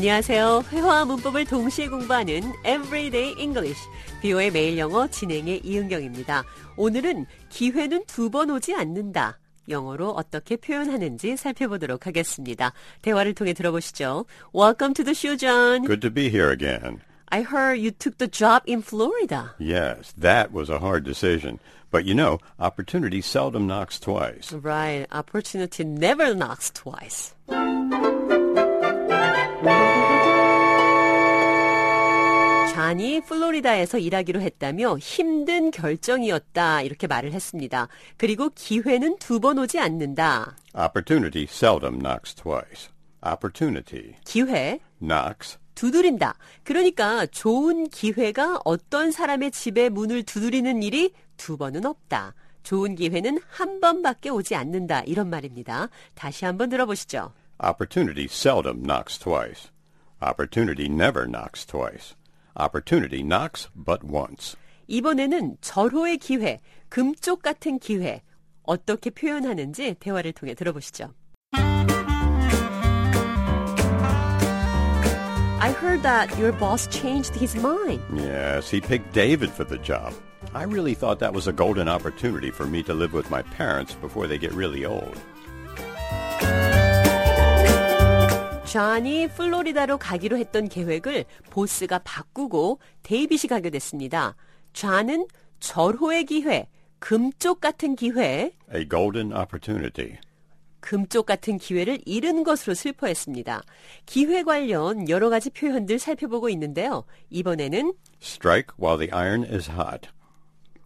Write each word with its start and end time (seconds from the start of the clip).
안녕하세요. 0.00 0.64
회화와 0.72 1.04
문법을 1.04 1.44
동시에 1.44 1.86
공부하는 1.88 2.40
Everyday 2.64 3.34
English, 3.38 3.78
비오의 4.22 4.50
매일 4.50 4.78
영어 4.78 5.06
진행의 5.06 5.60
이은경입니다. 5.62 6.42
오늘은 6.78 7.26
기회는 7.50 8.06
두 8.06 8.30
번 8.30 8.48
오지 8.48 8.74
않는다. 8.74 9.38
영어로 9.68 10.12
어떻게 10.12 10.56
표현하는지 10.56 11.36
살펴보도록 11.36 12.06
하겠습니다. 12.06 12.72
대화를 13.02 13.34
통해 13.34 13.52
들어보시죠. 13.52 14.24
Welcome 14.54 14.94
to 14.94 15.04
the 15.04 15.14
show, 15.14 15.36
John. 15.36 15.84
Good 15.84 16.00
to 16.00 16.10
be 16.10 16.30
here 16.30 16.50
again. 16.50 17.00
I 17.28 17.42
heard 17.42 17.78
you 17.78 17.90
took 17.90 18.16
the 18.16 18.30
job 18.30 18.62
in 18.66 18.80
Florida. 18.80 19.54
Yes, 19.58 20.14
that 20.18 20.50
was 20.50 20.70
a 20.70 20.78
hard 20.78 21.04
decision. 21.04 21.58
But 21.90 22.06
you 22.06 22.14
know, 22.14 22.38
opportunity 22.58 23.20
seldom 23.20 23.66
knocks 23.66 24.00
twice. 24.00 24.50
Right. 24.50 25.04
Opportunity 25.12 25.84
never 25.84 26.34
knocks 26.34 26.70
twice. 26.70 27.34
잔이 32.80 33.20
플로리다에서 33.20 33.98
일하기로 33.98 34.40
했다며 34.40 34.96
힘든 34.96 35.70
결정이었다 35.70 36.80
이렇게 36.80 37.06
말을 37.06 37.32
했습니다. 37.32 37.88
그리고 38.16 38.48
기회는 38.54 39.18
두 39.18 39.38
번 39.38 39.58
오지 39.58 39.78
않는다. 39.78 40.56
Opportunity 40.74 41.46
seldom 41.50 41.98
knocks 41.98 42.34
twice. 42.34 42.88
Opportunity 43.22 44.14
기회 44.24 44.80
knocks 44.98 45.58
두드린다. 45.74 46.36
그러니까 46.64 47.26
좋은 47.26 47.86
기회가 47.88 48.58
어떤 48.64 49.10
사람의 49.12 49.50
집에 49.50 49.90
문을 49.90 50.22
두드리는 50.22 50.82
일이 50.82 51.12
두 51.36 51.58
번은 51.58 51.84
없다. 51.84 52.34
좋은 52.62 52.94
기회는 52.94 53.40
한 53.50 53.80
번밖에 53.80 54.30
오지 54.30 54.54
않는다. 54.54 55.02
이런 55.02 55.28
말입니다. 55.28 55.90
다시 56.14 56.46
한번 56.46 56.70
들어보시죠. 56.70 57.32
opportunity 57.62 58.24
seldom 58.24 58.82
knocks 58.82 59.18
twice. 59.18 59.68
Opportunity 60.22 60.86
never 60.86 61.26
knocks 61.26 61.66
twice. 61.66 62.14
Opportunity 62.57 63.21
knocks 63.21 63.69
but 63.75 64.01
once. 64.03 64.55
이번에는 64.87 65.57
절호의 65.61 66.17
기회, 66.17 66.61
금쪽 66.89 67.41
같은 67.41 67.79
기회 67.79 68.21
어떻게 68.63 69.09
표현하는지 69.09 69.95
대화를 69.99 70.33
통해 70.33 70.53
들어보시죠. 70.53 71.13
I 75.59 75.71
heard 75.71 76.03
that 76.03 76.37
your 76.37 76.51
boss 76.51 76.87
changed 76.87 77.33
his 77.35 77.55
mind. 77.57 78.01
Yes, 78.13 78.69
he 78.69 78.79
picked 78.79 79.13
David 79.13 79.49
for 79.49 79.65
the 79.65 79.79
job. 79.79 80.13
I 80.53 80.63
really 80.63 80.93
thought 80.93 81.19
that 81.19 81.33
was 81.33 81.47
a 81.47 81.53
golden 81.53 81.89
opportunity 81.89 82.51
for 82.51 82.67
me 82.67 82.83
to 82.83 82.93
live 82.93 83.13
with 83.13 83.31
my 83.31 83.41
parents 83.41 83.95
before 83.95 84.27
they 84.27 84.37
get 84.37 84.53
really 84.53 84.85
old. 84.85 85.17
존이 88.70 89.26
플로리다로 89.30 89.98
가기로 89.98 90.38
했던 90.38 90.68
계획을 90.68 91.24
보스가 91.50 92.02
바꾸고 92.04 92.78
데이빗이 93.02 93.48
가게 93.48 93.68
됐습니다. 93.68 94.36
존은 94.74 95.26
절호의 95.58 96.26
기회, 96.26 96.68
금쪽 97.00 97.60
같은 97.60 97.96
기회, 97.96 98.52
A 98.72 98.88
golden 98.88 99.32
opportunity. 99.32 100.18
금쪽 100.78 101.26
같은 101.26 101.58
기회를 101.58 101.98
잃은 102.06 102.44
것으로 102.44 102.74
슬퍼했습니다. 102.74 103.62
기회 104.06 104.44
관련 104.44 105.08
여러 105.08 105.30
가지 105.30 105.50
표현들 105.50 105.98
살펴보고 105.98 106.48
있는데요. 106.50 107.02
이번에는 107.30 107.92
Strike 108.22 108.76
while 108.80 108.96
the 108.96 109.10
iron 109.12 109.42
is 109.42 109.68
hot. 109.68 110.08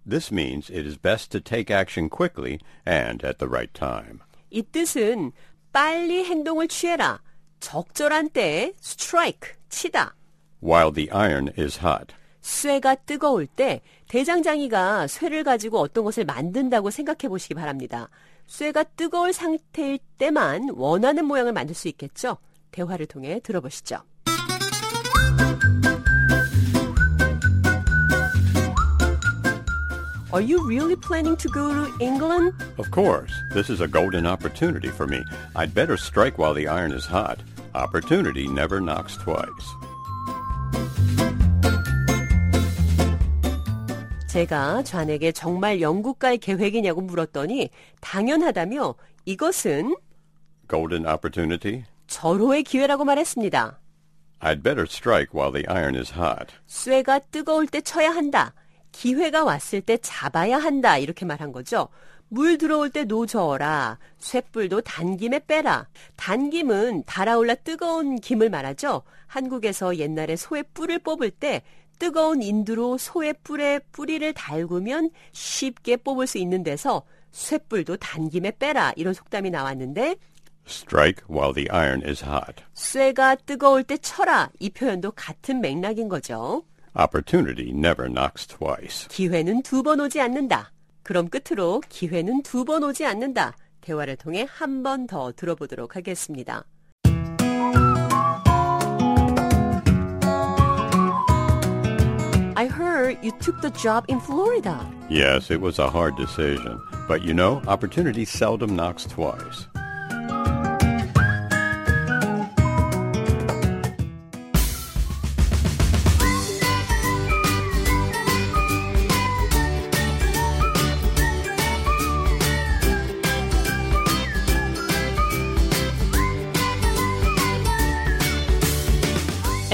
This 0.08 0.32
means 0.32 0.72
it 0.72 0.88
is 0.88 0.96
best 0.96 1.30
to 1.32 1.38
take 1.38 1.70
action 1.70 2.08
quickly 2.08 2.60
and 2.88 3.26
at 3.26 3.36
the 3.36 3.46
right 3.46 3.70
time. 3.74 4.20
이 4.48 4.62
뜻은 4.62 5.32
빨리 5.70 6.24
행동을 6.24 6.66
취해라. 6.68 7.20
적절한 7.60 8.30
때에 8.30 8.72
strike, 8.80 9.54
치다. 9.68 10.14
While 10.62 10.92
the 10.92 11.10
iron 11.10 11.52
is 11.58 11.78
hot. 11.80 12.14
쇠가 12.40 12.94
뜨거울 12.96 13.46
때 13.46 13.80
대장장이가 14.08 15.06
쇠를 15.06 15.44
가지고 15.44 15.78
어떤 15.80 16.04
것을 16.04 16.24
만든다고 16.24 16.90
생각해 16.90 17.28
보시기 17.28 17.54
바랍니다. 17.54 18.08
쇠가 18.46 18.84
뜨거울 18.84 19.32
상태일 19.32 19.98
때만 20.18 20.70
원하는 20.74 21.24
모양을 21.24 21.52
만들 21.52 21.74
수 21.74 21.88
있겠죠? 21.88 22.36
대화를 22.70 23.06
통해 23.06 23.40
들어보시죠. 23.42 24.02
Are 30.34 30.40
you 30.40 30.66
really 30.66 30.96
planning 30.96 31.36
to 31.36 31.48
go 31.48 31.72
to 31.72 31.94
England? 32.00 32.54
Of 32.76 32.90
course, 32.90 33.30
this 33.52 33.70
is 33.70 33.80
a 33.80 33.86
golden 33.86 34.26
opportunity 34.26 34.88
for 34.88 35.06
me. 35.06 35.22
I'd 35.54 35.72
better 35.72 35.96
strike 35.96 36.38
while 36.38 36.52
the 36.52 36.66
iron 36.66 36.90
is 36.90 37.06
hot. 37.06 37.38
Opportunity 37.72 38.48
never 38.48 38.80
knocks 38.80 39.16
twice. 39.16 39.46
제가 44.26 44.82
좌에게 44.82 45.30
정말 45.30 45.80
영국 45.80 46.18
갈 46.18 46.36
계획이냐고 46.36 47.00
물었더니 47.00 47.70
당연하다며 48.00 48.96
이것은 49.26 49.94
Golden 50.68 51.06
opportunity? 51.06 51.84
절호의 52.08 52.64
기회라고 52.64 53.04
말했습니다. 53.04 53.78
I'd 54.40 54.64
better 54.64 54.82
strike 54.82 55.32
while 55.32 55.52
the 55.52 55.64
iron 55.68 55.94
is 55.94 56.12
hot. 56.18 56.52
쇠가 56.66 57.20
뜨거울 57.30 57.68
때 57.68 57.80
쳐야 57.80 58.10
한다. 58.10 58.52
기회가 58.94 59.42
왔을 59.42 59.80
때 59.80 59.98
잡아야 59.98 60.56
한다. 60.56 60.98
이렇게 60.98 61.26
말한 61.26 61.50
거죠. 61.50 61.88
물 62.28 62.56
들어올 62.58 62.90
때 62.90 63.04
노저어라. 63.04 63.98
쇠불도 64.18 64.82
단김에 64.82 65.40
빼라. 65.46 65.88
단김은 66.16 67.02
달아올라 67.04 67.56
뜨거운 67.56 68.16
김을 68.16 68.50
말하죠. 68.50 69.02
한국에서 69.26 69.96
옛날에 69.96 70.36
소의 70.36 70.64
뿔을 70.74 71.00
뽑을 71.00 71.32
때 71.32 71.62
뜨거운 71.98 72.40
인두로 72.40 72.96
소의 72.96 73.34
뿔에 73.42 73.80
뿌리를 73.90 74.32
달구면 74.32 75.10
쉽게 75.32 75.96
뽑을 75.96 76.26
수 76.28 76.38
있는 76.38 76.62
데서 76.62 77.02
쇠뿔도 77.32 77.96
단김에 77.96 78.52
빼라. 78.58 78.92
이런 78.96 79.12
속담이 79.12 79.50
나왔는데 79.50 80.14
Strike 80.66 81.24
while 81.28 81.52
the 81.52 81.68
iron 81.70 82.02
is 82.08 82.24
hot. 82.24 82.62
쇠가 82.74 83.34
뜨거울 83.34 83.82
때 83.82 83.98
쳐라. 83.98 84.50
이 84.60 84.70
표현도 84.70 85.10
같은 85.12 85.60
맥락인 85.60 86.08
거죠. 86.08 86.62
Opportunity 86.95 87.71
never 87.71 88.07
knocks 88.09 88.47
twice. 88.47 89.07
기회는 89.09 89.61
두 89.63 89.83
번 89.83 89.99
오지 89.99 90.19
않는다. 90.21 90.71
그럼 91.03 91.29
끝으로 91.29 91.81
기회는 91.89 92.43
두 92.43 92.65
번 92.65 92.83
오지 92.83 93.05
않는다. 93.05 93.53
대화를 93.81 94.15
통해 94.17 94.45
한 94.49 94.83
번 94.83 95.07
더 95.07 95.31
들어보도록 95.31 95.95
하겠습니다. 95.95 96.65
I 102.55 102.65
heard 102.67 103.17
you 103.23 103.31
took 103.39 103.61
the 103.61 103.69
job 103.71 104.03
in 104.09 104.19
Florida. 104.19 104.85
Yes, 105.09 105.49
it 105.49 105.61
was 105.61 105.79
a 105.79 105.89
hard 105.89 106.17
decision. 106.17 106.81
But 107.07 107.23
you 107.23 107.33
know, 107.33 107.61
opportunity 107.67 108.25
seldom 108.25 108.75
knocks 108.75 109.05
twice. 109.05 109.67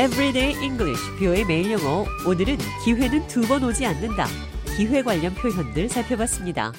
Everyday 0.00 0.56
English, 0.64 0.98
뷰의 1.18 1.44
매일 1.44 1.72
영어. 1.72 2.06
오늘은 2.26 2.56
기회는 2.82 3.26
두 3.26 3.42
번 3.42 3.62
오지 3.62 3.84
않는다. 3.84 4.28
기회 4.74 5.02
관련 5.02 5.34
표현들 5.34 5.90
살펴봤습니다. 5.90 6.72